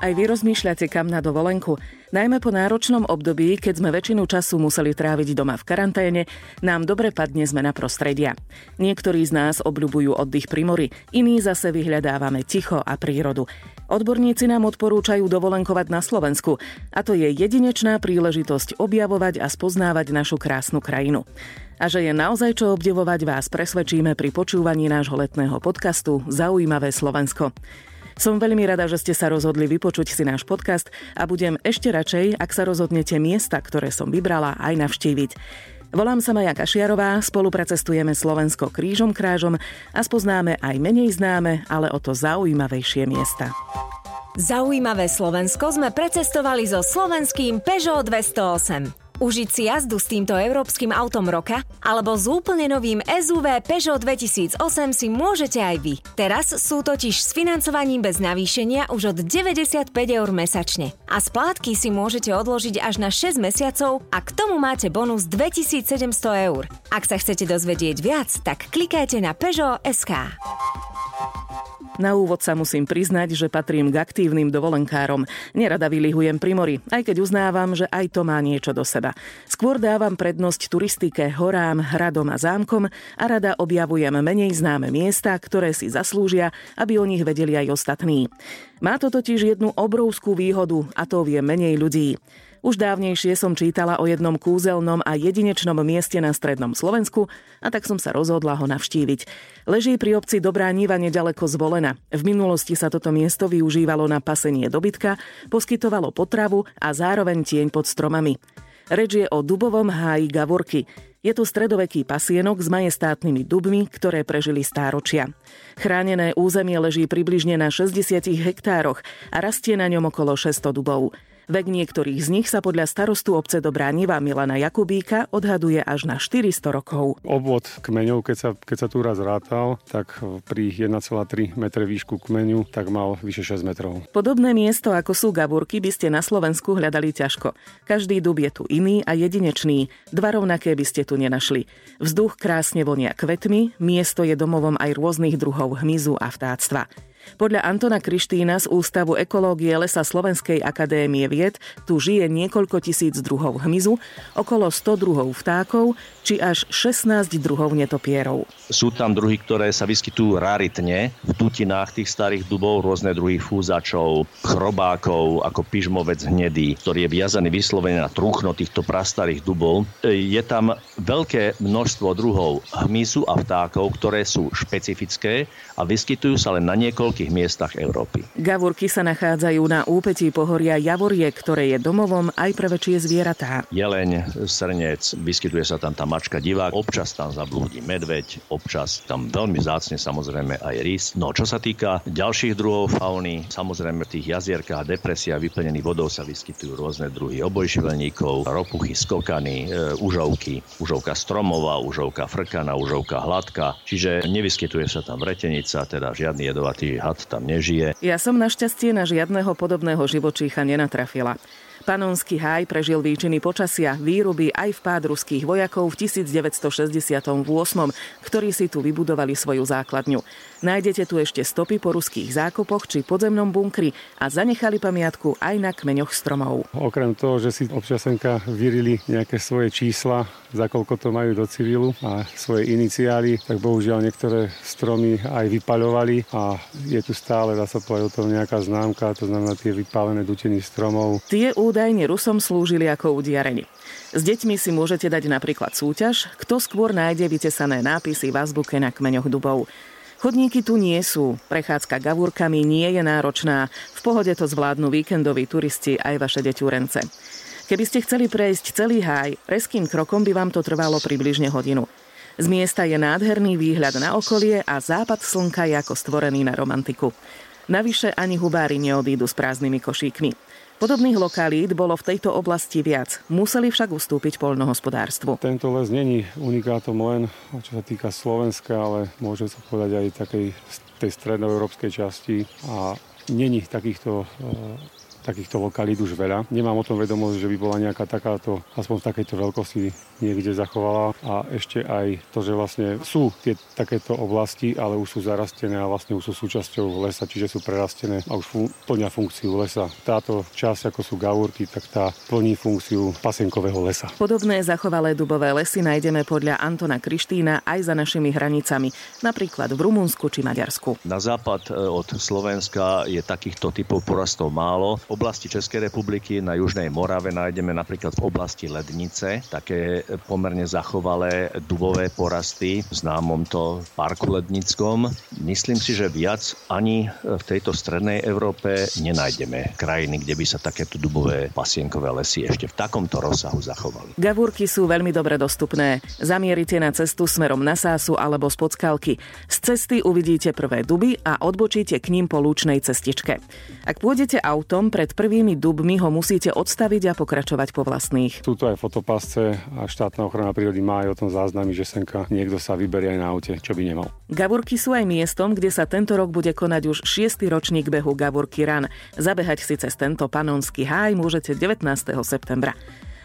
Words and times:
Aj 0.00 0.16
vy 0.16 0.32
rozmýšľate 0.32 0.88
kam 0.88 1.12
na 1.12 1.20
dovolenku? 1.20 1.76
Najmä 2.16 2.40
po 2.40 2.48
náročnom 2.48 3.04
období, 3.04 3.60
keď 3.60 3.84
sme 3.84 3.92
väčšinu 3.92 4.24
času 4.24 4.56
museli 4.56 4.96
tráviť 4.96 5.36
doma 5.36 5.60
v 5.60 5.66
karanténe, 5.68 6.22
nám 6.64 6.88
dobre 6.88 7.12
padne 7.12 7.44
zmena 7.44 7.76
prostredia. 7.76 8.32
Niektorí 8.80 9.20
z 9.28 9.36
nás 9.36 9.60
obľubujú 9.60 10.16
oddych 10.16 10.48
pri 10.48 10.62
mori, 10.64 10.86
iní 11.12 11.44
zase 11.44 11.68
vyhľadávame 11.68 12.48
ticho 12.48 12.80
a 12.80 12.96
prírodu. 12.96 13.44
Odborníci 13.92 14.48
nám 14.48 14.64
odporúčajú 14.72 15.28
dovolenkovať 15.28 15.92
na 15.92 16.00
Slovensku 16.00 16.56
a 16.96 17.04
to 17.04 17.12
je 17.12 17.28
jedinečná 17.36 18.00
príležitosť 18.00 18.80
objavovať 18.80 19.36
a 19.36 19.52
spoznávať 19.52 20.16
našu 20.16 20.40
krásnu 20.40 20.80
krajinu. 20.80 21.28
A 21.76 21.92
že 21.92 22.00
je 22.08 22.16
naozaj 22.16 22.56
čo 22.56 22.72
obdivovať 22.72 23.28
vás 23.28 23.52
presvedčíme 23.52 24.16
pri 24.16 24.32
počúvaní 24.32 24.88
nášho 24.88 25.20
letného 25.20 25.60
podcastu 25.60 26.24
Zaujímavé 26.24 26.88
Slovensko. 26.88 27.52
Som 28.20 28.36
veľmi 28.36 28.68
rada, 28.68 28.84
že 28.84 29.00
ste 29.00 29.16
sa 29.16 29.32
rozhodli 29.32 29.64
vypočuť 29.64 30.12
si 30.12 30.28
náš 30.28 30.44
podcast 30.44 30.92
a 31.16 31.24
budem 31.24 31.56
ešte 31.64 31.88
radšej, 31.88 32.36
ak 32.36 32.52
sa 32.52 32.68
rozhodnete 32.68 33.16
miesta, 33.16 33.56
ktoré 33.56 33.88
som 33.88 34.12
vybrala, 34.12 34.60
aj 34.60 34.76
navštíviť. 34.76 35.30
Volám 35.96 36.20
sa 36.20 36.36
Maja 36.36 36.52
Kašiarová, 36.52 37.16
spolupracestujeme 37.24 38.12
Slovensko 38.12 38.68
krížom 38.68 39.16
krážom 39.16 39.56
a 39.96 40.00
spoznáme 40.04 40.60
aj 40.60 40.76
menej 40.76 41.16
známe, 41.16 41.64
ale 41.72 41.88
o 41.88 41.96
to 41.96 42.12
zaujímavejšie 42.12 43.08
miesta. 43.08 43.56
Zaujímavé 44.36 45.08
Slovensko 45.08 45.80
sme 45.80 45.88
precestovali 45.88 46.68
so 46.68 46.84
slovenským 46.84 47.64
Peugeot 47.64 48.04
208. 48.04 48.99
Užiť 49.20 49.48
si 49.52 49.68
jazdu 49.68 50.00
s 50.00 50.08
týmto 50.08 50.32
európskym 50.32 50.96
autom 50.96 51.28
roka 51.28 51.60
alebo 51.84 52.16
s 52.16 52.24
úplne 52.24 52.72
novým 52.72 53.04
SUV 53.04 53.60
Peugeot 53.60 54.00
2008 54.00 54.56
si 54.96 55.12
môžete 55.12 55.60
aj 55.60 55.76
vy. 55.76 55.94
Teraz 56.16 56.48
sú 56.56 56.80
totiž 56.80 57.12
s 57.12 57.36
financovaním 57.36 58.00
bez 58.00 58.16
navýšenia 58.16 58.88
už 58.88 59.12
od 59.12 59.18
95 59.28 59.92
eur 59.92 60.28
mesačne. 60.32 60.96
A 61.12 61.20
splátky 61.20 61.76
si 61.76 61.92
môžete 61.92 62.32
odložiť 62.32 62.80
až 62.80 62.96
na 62.96 63.12
6 63.12 63.36
mesiacov 63.36 64.00
a 64.08 64.24
k 64.24 64.32
tomu 64.32 64.56
máte 64.56 64.88
bonus 64.88 65.28
2700 65.28 66.48
eur. 66.48 66.64
Ak 66.88 67.04
sa 67.04 67.20
chcete 67.20 67.44
dozvedieť 67.44 68.00
viac, 68.00 68.32
tak 68.40 68.72
klikajte 68.72 69.20
na 69.20 69.36
Peugeot 69.36 69.84
SK. 69.84 70.32
Na 71.98 72.14
úvod 72.14 72.38
sa 72.44 72.54
musím 72.54 72.86
priznať, 72.86 73.34
že 73.34 73.50
patrím 73.50 73.90
k 73.90 73.98
aktívnym 73.98 74.52
dovolenkárom. 74.54 75.26
Nerada 75.58 75.90
vylihujem 75.90 76.38
pri 76.38 76.52
mori, 76.54 76.76
aj 76.94 77.10
keď 77.10 77.16
uznávam, 77.18 77.74
že 77.74 77.90
aj 77.90 78.14
to 78.14 78.22
má 78.22 78.38
niečo 78.38 78.70
do 78.70 78.86
seba. 78.86 79.10
Skôr 79.50 79.82
dávam 79.82 80.14
prednosť 80.14 80.70
turistike, 80.70 81.26
horám, 81.34 81.82
hradom 81.82 82.30
a 82.30 82.38
zámkom 82.38 82.86
a 82.86 83.24
rada 83.26 83.58
objavujem 83.58 84.14
menej 84.22 84.54
známe 84.54 84.94
miesta, 84.94 85.34
ktoré 85.34 85.74
si 85.74 85.90
zaslúžia, 85.90 86.54
aby 86.78 87.00
o 87.00 87.04
nich 87.08 87.26
vedeli 87.26 87.58
aj 87.58 87.74
ostatní. 87.74 88.30
Má 88.80 88.96
to 88.96 89.12
totiž 89.12 89.44
jednu 89.44 89.76
obrovskú 89.76 90.32
výhodu 90.32 90.88
a 90.96 91.04
to 91.04 91.20
vie 91.20 91.44
menej 91.44 91.76
ľudí. 91.76 92.16
Už 92.60 92.76
dávnejšie 92.76 93.36
som 93.36 93.56
čítala 93.56 93.96
o 94.00 94.04
jednom 94.04 94.36
kúzelnom 94.36 95.00
a 95.04 95.16
jedinečnom 95.16 95.80
mieste 95.80 96.20
na 96.20 96.32
strednom 96.32 96.76
Slovensku 96.76 97.28
a 97.60 97.68
tak 97.72 97.88
som 97.88 97.96
sa 97.96 98.12
rozhodla 98.12 98.56
ho 98.56 98.64
navštíviť. 98.68 99.20
Leží 99.64 99.96
pri 99.96 100.20
obci 100.20 100.40
Dobrá 100.44 100.68
Niva 100.72 101.00
nedaleko 101.00 101.44
zvolená. 101.48 101.96
V 102.12 102.24
minulosti 102.24 102.72
sa 102.76 102.92
toto 102.92 103.12
miesto 103.12 103.48
využívalo 103.48 104.04
na 104.08 104.20
pasenie 104.20 104.68
dobytka, 104.68 105.16
poskytovalo 105.48 106.12
potravu 106.12 106.68
a 106.76 106.92
zároveň 106.92 107.44
tieň 107.44 107.68
pod 107.72 107.88
stromami. 107.88 108.36
Reč 108.92 109.24
je 109.24 109.26
o 109.28 109.40
dubovom 109.40 109.88
háji 109.88 110.28
Gavorky. 110.28 110.84
Je 111.20 111.36
to 111.36 111.44
stredoveký 111.44 112.08
pasienok 112.08 112.64
s 112.64 112.72
majestátnymi 112.72 113.44
dubmi, 113.44 113.84
ktoré 113.84 114.24
prežili 114.24 114.64
stáročia. 114.64 115.28
Chránené 115.76 116.32
územie 116.32 116.80
leží 116.80 117.04
približne 117.04 117.60
na 117.60 117.68
60 117.68 118.24
hektároch 118.40 119.04
a 119.28 119.44
rastie 119.44 119.76
na 119.76 119.84
ňom 119.92 120.08
okolo 120.08 120.32
600 120.32 120.72
dubov. 120.72 121.12
Vek 121.48 121.70
niektorých 121.70 122.20
z 122.20 122.28
nich 122.28 122.46
sa 122.50 122.60
podľa 122.60 122.84
starostu 122.90 123.38
obce 123.38 123.64
Dobrá 123.64 123.88
Niva 123.94 124.20
Milana 124.20 124.60
Jakubíka 124.60 125.30
odhaduje 125.32 125.80
až 125.80 126.04
na 126.04 126.20
400 126.20 126.74
rokov. 126.74 127.16
Obvod 127.24 127.64
kmeňov, 127.80 128.26
keď 128.26 128.36
sa, 128.36 128.48
keď 128.58 128.76
sa 128.76 128.88
tu 128.90 129.00
raz 129.00 129.16
rátal, 129.22 129.80
tak 129.88 130.20
pri 130.44 130.68
1,3 130.68 131.56
metre 131.56 131.84
výšku 131.88 132.20
kmeňu 132.28 132.68
tak 132.68 132.92
mal 132.92 133.16
vyše 133.24 133.46
6 133.46 133.64
metrov. 133.64 134.04
Podobné 134.10 134.52
miesto 134.52 134.92
ako 134.92 135.16
sú 135.16 135.28
Gaburky 135.30 135.80
by 135.80 135.90
ste 135.94 136.10
na 136.10 136.20
Slovensku 136.20 136.76
hľadali 136.76 137.14
ťažko. 137.14 137.56
Každý 137.88 138.20
dub 138.20 138.42
je 138.42 138.50
tu 138.52 138.62
iný 138.68 139.00
a 139.06 139.16
jedinečný. 139.16 139.88
Dva 140.10 140.34
rovnaké 140.34 140.74
by 140.74 140.84
ste 140.84 141.06
tu 141.08 141.16
nenašli. 141.16 141.64
Vzduch 142.02 142.36
krásne 142.36 142.82
vonia 142.82 143.14
kvetmi, 143.14 143.76
miesto 143.78 144.24
je 144.26 144.34
domovom 144.34 144.80
aj 144.80 144.96
rôznych 144.96 145.36
druhov 145.36 145.84
hmyzu 145.84 146.16
a 146.16 146.32
vtáctva. 146.32 147.09
Podľa 147.36 147.64
Antona 147.64 147.98
Krištína 148.02 148.60
z 148.60 148.66
Ústavu 148.68 149.16
ekológie 149.16 149.72
Lesa 149.76 150.04
Slovenskej 150.04 150.60
akadémie 150.60 151.24
vied 151.30 151.56
tu 151.88 151.96
žije 151.96 152.28
niekoľko 152.28 152.82
tisíc 152.82 153.16
druhov 153.20 153.62
hmyzu, 153.64 153.96
okolo 154.36 154.68
100 154.68 155.02
druhov 155.02 155.28
vtákov 155.36 155.94
či 156.26 156.36
až 156.36 156.68
16 156.68 157.32
druhov 157.40 157.72
netopierov. 157.72 158.44
Sú 158.68 158.92
tam 158.92 159.16
druhy, 159.16 159.40
ktoré 159.40 159.72
sa 159.72 159.88
vyskytujú 159.88 160.36
raritne 160.36 161.10
v 161.24 161.32
dutinách 161.36 161.96
tých 161.96 162.12
starých 162.12 162.44
dubov, 162.46 162.84
rôzne 162.84 163.16
druhy 163.16 163.40
fúzačov, 163.40 164.28
chrobákov, 164.44 165.42
ako 165.46 165.60
pyžmovec 165.64 166.22
hnedý, 166.28 166.76
ktorý 166.76 167.08
je 167.08 167.14
viazaný 167.14 167.48
vyslovene 167.48 168.04
na 168.04 168.10
trúchno 168.12 168.52
týchto 168.52 168.84
prastarých 168.84 169.42
dubov. 169.42 169.88
Je 170.04 170.42
tam 170.44 170.76
veľké 171.00 171.58
množstvo 171.58 172.08
druhov 172.12 172.60
hmyzu 172.84 173.24
a 173.26 173.40
vtákov, 173.40 173.96
ktoré 173.96 174.22
sú 174.28 174.52
špecifické 174.52 175.48
a 175.78 175.82
vyskytujú 175.88 176.36
sa 176.36 176.54
len 176.54 176.68
na 176.68 176.76
niekoľkých 177.10 177.34
miestach 177.34 177.74
Európy. 177.74 178.22
Gavurky 178.38 178.86
sa 178.86 179.02
nachádzajú 179.02 179.62
na 179.66 179.82
úpetí 179.82 180.30
pohoria 180.30 180.78
Javorie, 180.78 181.26
ktoré 181.26 181.74
je 181.74 181.78
domovom 181.82 182.30
aj 182.38 182.50
pre 182.54 182.70
väčšie 182.70 182.96
zvieratá. 183.02 183.66
Jeleň, 183.74 184.46
srnec, 184.46 185.02
vyskytuje 185.18 185.66
sa 185.66 185.82
tam 185.82 185.90
tá 185.90 186.06
mačka 186.06 186.38
divák, 186.38 186.70
občas 186.70 187.10
tam 187.18 187.34
zablúdi 187.34 187.82
medveď, 187.82 188.38
občas 188.54 189.02
tam 189.10 189.26
veľmi 189.26 189.58
zácne 189.58 189.98
samozrejme 189.98 190.62
aj 190.62 190.76
rys. 190.86 191.04
No 191.18 191.34
čo 191.34 191.42
sa 191.42 191.58
týka 191.58 191.98
ďalších 192.06 192.54
druhov 192.54 192.94
fauny, 192.94 193.50
samozrejme 193.50 194.06
v 194.06 194.12
tých 194.14 194.38
jazierkách 194.38 194.86
depresia 194.86 195.42
vyplnených 195.42 195.82
vodou 195.82 196.06
sa 196.06 196.22
vyskytujú 196.22 196.78
rôzne 196.78 197.10
druhy 197.10 197.42
obojživelníkov, 197.42 198.46
ropuchy, 198.46 198.94
skokany, 198.94 199.66
e, 199.66 199.98
užovky, 199.98 200.62
užovka 200.78 201.18
stromová, 201.18 201.82
užovka 201.82 202.30
frkana, 202.30 202.78
užovka 202.78 203.18
hladka, 203.18 203.74
čiže 203.82 204.30
nevyskytuje 204.30 204.86
sa 204.86 205.02
tam 205.02 205.18
vretenic 205.18 205.66
sa 205.66 205.82
teda 205.82 206.14
žiadny 206.14 206.52
jedovatý 206.52 206.99
had 207.00 207.18
tam 207.26 207.48
nežije. 207.48 207.96
Ja 208.04 208.20
som 208.20 208.36
našťastie 208.36 208.92
na 208.92 209.08
žiadneho 209.08 209.56
podobného 209.56 210.04
živočícha 210.04 210.62
nenatrafila. 210.62 211.40
Panonský 211.80 212.36
háj 212.36 212.68
prežil 212.68 213.00
výčiny 213.00 213.40
počasia, 213.40 213.96
výruby 213.96 214.52
aj 214.52 214.84
vpád 214.84 215.16
ruských 215.16 215.48
vojakov 215.48 215.88
v 215.88 216.04
1968, 216.04 217.24
ktorí 218.20 218.52
si 218.52 218.68
tu 218.68 218.84
vybudovali 218.84 219.32
svoju 219.32 219.64
základňu. 219.64 220.20
Nájdete 220.60 221.08
tu 221.08 221.16
ešte 221.16 221.40
stopy 221.40 221.80
po 221.80 221.96
ruských 221.96 222.36
zákopoch 222.36 222.84
či 222.84 223.00
podzemnom 223.00 223.48
bunkri 223.48 223.96
a 224.20 224.28
zanechali 224.28 224.76
pamiatku 224.76 225.40
aj 225.40 225.56
na 225.56 225.72
kmeňoch 225.72 226.12
stromov. 226.12 226.68
Okrem 226.76 227.16
toho, 227.16 227.40
že 227.40 227.48
si 227.48 227.64
občasenka 227.64 228.44
vyrili 228.44 229.00
nejaké 229.08 229.40
svoje 229.40 229.72
čísla, 229.72 230.28
za 230.52 230.68
koľko 230.68 231.00
to 231.00 231.08
majú 231.08 231.32
do 231.32 231.48
civilu 231.48 231.96
a 232.04 232.28
svoje 232.36 232.76
iniciály, 232.76 233.40
tak 233.40 233.56
bohužiaľ 233.56 234.04
niektoré 234.04 234.52
stromy 234.60 235.16
aj 235.16 235.48
vypaľovali 235.48 236.28
a 236.36 236.60
je 236.90 237.02
tu 237.06 237.14
stále, 237.14 237.54
dá 237.54 237.64
sa 237.70 237.78
povedať 237.78 238.10
o 238.10 238.14
tom 238.18 238.26
nejaká 238.26 238.58
známka, 238.58 239.14
to 239.14 239.30
znamená 239.30 239.54
tie 239.54 239.70
vypálené 239.70 240.26
dutiny 240.26 240.58
stromov. 240.58 241.22
Tie 241.30 241.54
údajne 241.54 242.10
Rusom 242.10 242.42
slúžili 242.42 242.90
ako 242.90 243.14
udiarenie. 243.22 243.70
S 244.10 244.26
deťmi 244.26 244.58
si 244.58 244.74
môžete 244.74 245.06
dať 245.06 245.30
napríklad 245.30 245.72
súťaž, 245.72 246.26
kto 246.42 246.58
skôr 246.58 246.90
nájde 246.90 247.30
vytesané 247.30 247.78
nápisy 247.80 248.34
v 248.34 248.42
azbuke 248.42 248.76
na 248.82 248.90
kmeňoch 248.90 249.30
dubov. 249.30 249.70
Chodníky 250.20 250.60
tu 250.60 250.76
nie 250.76 251.00
sú, 251.00 251.40
prechádzka 251.48 251.96
gavúrkami 251.96 252.60
nie 252.60 252.84
je 252.92 253.00
náročná, 253.00 253.72
v 253.72 254.00
pohode 254.04 254.28
to 254.36 254.44
zvládnu 254.44 254.92
víkendoví 254.92 255.48
turisti 255.48 255.96
aj 255.96 256.20
vaše 256.20 256.40
deťúrence. 256.44 257.00
Keby 257.70 257.84
ste 257.86 258.02
chceli 258.04 258.26
prejsť 258.28 258.74
celý 258.74 259.00
háj, 259.00 259.38
reským 259.48 259.86
krokom 259.88 260.26
by 260.26 260.34
vám 260.36 260.50
to 260.52 260.60
trvalo 260.60 261.00
približne 261.00 261.48
hodinu. 261.48 261.88
Z 262.38 262.46
miesta 262.46 262.86
je 262.86 262.94
nádherný 262.94 263.58
výhľad 263.58 263.98
na 263.98 264.14
okolie 264.14 264.62
a 264.62 264.78
západ 264.78 265.24
slnka 265.24 265.66
je 265.66 265.74
ako 265.80 265.94
stvorený 265.98 266.46
na 266.46 266.54
romantiku. 266.54 267.10
Navyše 267.70 268.14
ani 268.14 268.38
hubári 268.38 268.78
neodídu 268.82 269.26
s 269.26 269.34
prázdnymi 269.34 269.78
košíkmi. 269.78 270.30
Podobných 270.80 271.20
lokalít 271.20 271.76
bolo 271.76 271.92
v 271.92 272.06
tejto 272.14 272.32
oblasti 272.32 272.80
viac. 272.80 273.20
Museli 273.28 273.68
však 273.68 273.92
ustúpiť 273.92 274.40
poľnohospodárstvu. 274.40 275.36
Tento 275.36 275.68
les 275.76 275.92
není 275.92 276.24
unikátom 276.40 276.96
len, 277.04 277.28
čo 277.60 277.76
sa 277.76 277.82
týka 277.84 278.08
Slovenska, 278.08 278.80
ale 278.80 279.12
môže 279.20 279.44
sa 279.52 279.60
povedať 279.68 280.00
aj 280.00 280.06
takej 280.24 280.46
tej 281.00 281.10
strednoeurópskej 281.12 281.90
časti 281.92 282.48
a 282.64 282.96
není 283.28 283.60
takýchto 283.60 284.24
takýchto 285.22 285.60
lokalít 285.60 286.00
už 286.00 286.16
veľa. 286.16 286.48
Nemám 286.48 286.80
o 286.80 286.86
tom 286.86 286.98
vedomosť, 286.98 287.36
že 287.40 287.50
by 287.50 287.56
bola 287.56 287.76
nejaká 287.78 288.04
takáto, 288.08 288.64
aspoň 288.74 288.96
v 289.00 289.06
takejto 289.12 289.34
veľkosti 289.36 289.82
niekde 290.20 290.52
zachovala. 290.52 291.16
A 291.24 291.44
ešte 291.52 291.84
aj 291.84 292.20
to, 292.32 292.44
že 292.44 292.52
vlastne 292.52 292.86
sú 293.04 293.32
tie 293.40 293.56
takéto 293.76 294.16
oblasti, 294.16 294.76
ale 294.76 294.96
už 294.96 295.18
sú 295.18 295.20
zarastené 295.24 295.80
a 295.80 295.88
vlastne 295.88 296.16
už 296.16 296.32
sú 296.32 296.46
súčasťou 296.46 297.04
lesa, 297.04 297.24
čiže 297.24 297.56
sú 297.56 297.58
prerastené 297.64 298.24
a 298.28 298.32
už 298.36 298.46
fun- 298.46 298.72
plnia 298.84 299.08
funkciu 299.08 299.56
lesa. 299.56 299.88
Táto 300.04 300.44
časť, 300.52 300.92
ako 300.92 301.00
sú 301.00 301.14
gavúrky, 301.16 301.64
tak 301.68 301.84
tá 301.88 302.04
plní 302.28 302.56
funkciu 302.56 303.12
pasienkového 303.20 303.80
lesa. 303.84 304.12
Podobné 304.20 304.60
zachovalé 304.60 305.16
dubové 305.16 305.52
lesy 305.52 305.80
nájdeme 305.80 306.24
podľa 306.24 306.60
Antona 306.60 307.00
Krištína 307.00 307.64
aj 307.64 307.88
za 307.88 307.94
našimi 307.96 308.32
hranicami, 308.32 308.92
napríklad 309.24 309.72
v 309.72 309.80
Rumunsku 309.80 310.28
či 310.28 310.44
Maďarsku. 310.44 311.00
Na 311.08 311.18
západ 311.18 311.72
e, 311.72 311.76
od 311.76 312.08
Slovenska 312.16 313.08
je 313.08 313.20
takýchto 313.24 313.72
typov 313.72 314.04
porastov 314.04 314.52
málo. 314.52 315.00
Oblasti 315.10 315.50
Českej 315.50 315.90
republiky 315.90 316.38
na 316.38 316.54
Južnej 316.54 316.86
Morave 316.86 317.34
nájdeme 317.34 317.74
napríklad 317.74 318.14
v 318.14 318.30
oblasti 318.30 318.70
Lednice 318.70 319.42
také 319.50 320.06
pomerne 320.30 320.62
zachovalé 320.62 321.50
dubové 321.66 322.06
porasty 322.14 322.86
známom 322.94 323.42
to 323.42 323.82
parku 323.98 324.30
Lednickom. 324.30 325.10
Myslím 325.42 325.82
si, 325.82 325.98
že 325.98 326.06
viac 326.06 326.54
ani 326.70 327.10
v 327.26 327.42
tejto 327.42 327.74
strednej 327.74 328.22
Európe 328.22 328.86
nenájdeme 329.02 329.74
krajiny, 329.74 330.22
kde 330.22 330.38
by 330.38 330.44
sa 330.46 330.62
takéto 330.62 330.94
dubové 330.94 331.50
pasienkové 331.50 332.14
lesy 332.14 332.46
ešte 332.46 332.70
v 332.70 332.78
takomto 332.78 333.18
rozsahu 333.18 333.58
zachovali. 333.58 334.14
Gavúrky 334.14 334.70
sú 334.70 334.86
veľmi 334.86 335.10
dobre 335.10 335.42
dostupné. 335.42 335.98
Zamierite 336.22 336.78
na 336.78 336.94
cestu 336.94 337.26
smerom 337.26 337.58
na 337.66 337.74
Sásu 337.74 338.14
alebo 338.14 338.46
z 338.46 338.54
Podskalky. 338.62 339.18
Z 339.50 339.74
cesty 339.74 340.06
uvidíte 340.06 340.54
prvé 340.54 340.86
duby 340.86 341.18
a 341.26 341.42
odbočíte 341.42 341.98
k 341.98 342.14
ním 342.14 342.30
po 342.30 342.38
lúčnej 342.38 342.78
cestičke. 342.78 343.42
Ak 343.90 343.98
pôjdete 343.98 344.38
autom, 344.38 344.92
pred 345.00 345.16
prvými 345.16 345.56
dubmi 345.56 345.96
ho 345.96 346.12
musíte 346.12 346.52
odstaviť 346.52 347.02
a 347.08 347.12
pokračovať 347.16 347.72
po 347.72 347.88
vlastných. 347.88 348.44
Sú 348.44 348.52
to 348.52 348.68
aj 348.68 348.76
fotopasce 348.76 349.56
a 349.56 349.88
štátna 349.88 350.28
ochrana 350.28 350.52
prírody 350.52 350.84
má 350.84 351.08
aj 351.08 351.16
o 351.16 351.18
tom 351.24 351.28
záznamy, 351.32 351.72
že 351.72 351.88
senka 351.88 352.28
niekto 352.28 352.60
sa 352.60 352.76
vyberie 352.76 353.16
aj 353.16 353.20
na 353.24 353.32
aute, 353.32 353.56
čo 353.64 353.72
by 353.72 353.80
nemal. 353.80 354.12
Gavurky 354.28 354.76
sú 354.76 354.92
aj 354.92 355.08
miestom, 355.08 355.56
kde 355.56 355.72
sa 355.72 355.88
tento 355.88 356.20
rok 356.20 356.28
bude 356.28 356.52
konať 356.52 356.82
už 356.84 357.08
6. 357.08 357.40
ročník 357.48 357.88
behu 357.88 358.12
Gavurky 358.12 358.68
Run. 358.68 358.92
Zabehať 359.16 359.64
si 359.64 359.80
cez 359.80 359.96
tento 359.96 360.28
panonský 360.28 360.84
háj 360.84 361.16
môžete 361.16 361.56
19. 361.56 361.80
septembra. 362.20 362.76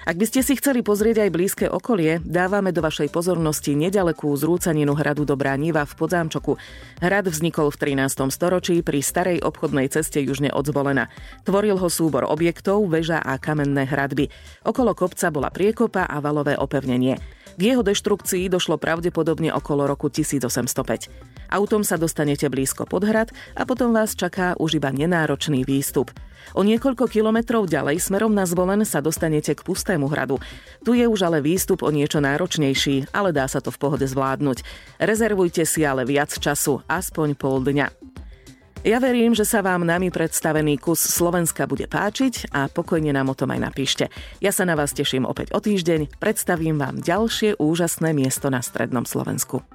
Ak 0.06 0.22
by 0.22 0.26
ste 0.30 0.46
si 0.46 0.54
chceli 0.54 0.86
pozrieť 0.86 1.26
aj 1.26 1.34
blízke 1.34 1.66
okolie, 1.66 2.22
dávame 2.22 2.70
do 2.70 2.78
vašej 2.86 3.10
pozornosti 3.10 3.74
nedalekú 3.74 4.30
zrúcaninu 4.38 4.94
hradu 4.94 5.26
Dobrá 5.26 5.58
Niva 5.58 5.82
v 5.82 5.98
Podzámčoku. 5.98 6.62
Hrad 7.02 7.26
vznikol 7.26 7.74
v 7.74 7.98
13. 7.98 8.30
storočí 8.30 8.86
pri 8.86 9.02
starej 9.02 9.42
obchodnej 9.42 9.90
ceste 9.90 10.22
južne 10.22 10.54
od 10.54 10.70
Zvolena. 10.70 11.10
Tvoril 11.42 11.82
ho 11.82 11.90
súbor 11.90 12.22
objektov, 12.30 12.86
väža 12.86 13.18
a 13.18 13.42
kamenné 13.42 13.90
hradby. 13.90 14.30
Okolo 14.62 14.94
kopca 14.94 15.34
bola 15.34 15.50
priekopa 15.50 16.06
a 16.06 16.22
valové 16.22 16.54
opevnenie. 16.54 17.18
K 17.58 17.62
jeho 17.74 17.82
deštrukcii 17.82 18.46
došlo 18.46 18.78
pravdepodobne 18.78 19.50
okolo 19.58 19.90
roku 19.90 20.14
1805. 20.14 21.50
Autom 21.50 21.82
sa 21.82 21.98
dostanete 21.98 22.46
blízko 22.46 22.86
pod 22.86 23.10
hrad 23.10 23.34
a 23.58 23.66
potom 23.66 23.90
vás 23.90 24.14
čaká 24.14 24.54
už 24.62 24.78
iba 24.78 24.94
nenáročný 24.94 25.66
výstup. 25.66 26.14
O 26.54 26.62
niekoľko 26.62 27.10
kilometrov 27.10 27.66
ďalej 27.66 27.98
smerom 27.98 28.30
na 28.30 28.46
zvolen 28.46 28.86
sa 28.86 29.02
dostanete 29.02 29.58
k 29.58 29.66
pustému 29.66 30.06
hradu. 30.06 30.38
Tu 30.86 31.02
je 31.02 31.10
už 31.10 31.26
ale 31.26 31.42
výstup 31.42 31.82
o 31.82 31.90
niečo 31.90 32.22
náročnejší, 32.22 33.10
ale 33.10 33.34
dá 33.34 33.50
sa 33.50 33.64
to 33.64 33.74
v 33.74 33.82
pohode 33.82 34.06
zvládnuť. 34.06 34.62
Rezervujte 35.02 35.66
si 35.66 35.82
ale 35.82 36.06
viac 36.06 36.30
času, 36.30 36.86
aspoň 36.86 37.34
pol 37.34 37.66
dňa. 37.66 37.88
Ja 38.86 39.02
verím, 39.02 39.34
že 39.34 39.50
sa 39.50 39.66
vám 39.66 39.82
nami 39.82 40.14
predstavený 40.14 40.78
kus 40.78 41.02
Slovenska 41.02 41.66
bude 41.66 41.90
páčiť 41.90 42.54
a 42.54 42.70
pokojne 42.70 43.18
nám 43.18 43.34
o 43.34 43.36
tom 43.36 43.50
aj 43.50 43.74
napíšte. 43.74 44.14
Ja 44.46 44.54
sa 44.54 44.62
na 44.62 44.78
vás 44.78 44.94
teším 44.94 45.26
opäť 45.26 45.58
o 45.58 45.60
týždeň, 45.60 46.22
predstavím 46.22 46.78
vám 46.78 47.02
ďalšie 47.02 47.58
úžasné 47.58 48.14
miesto 48.14 48.54
na 48.54 48.62
strednom 48.62 49.10
Slovensku. 49.10 49.66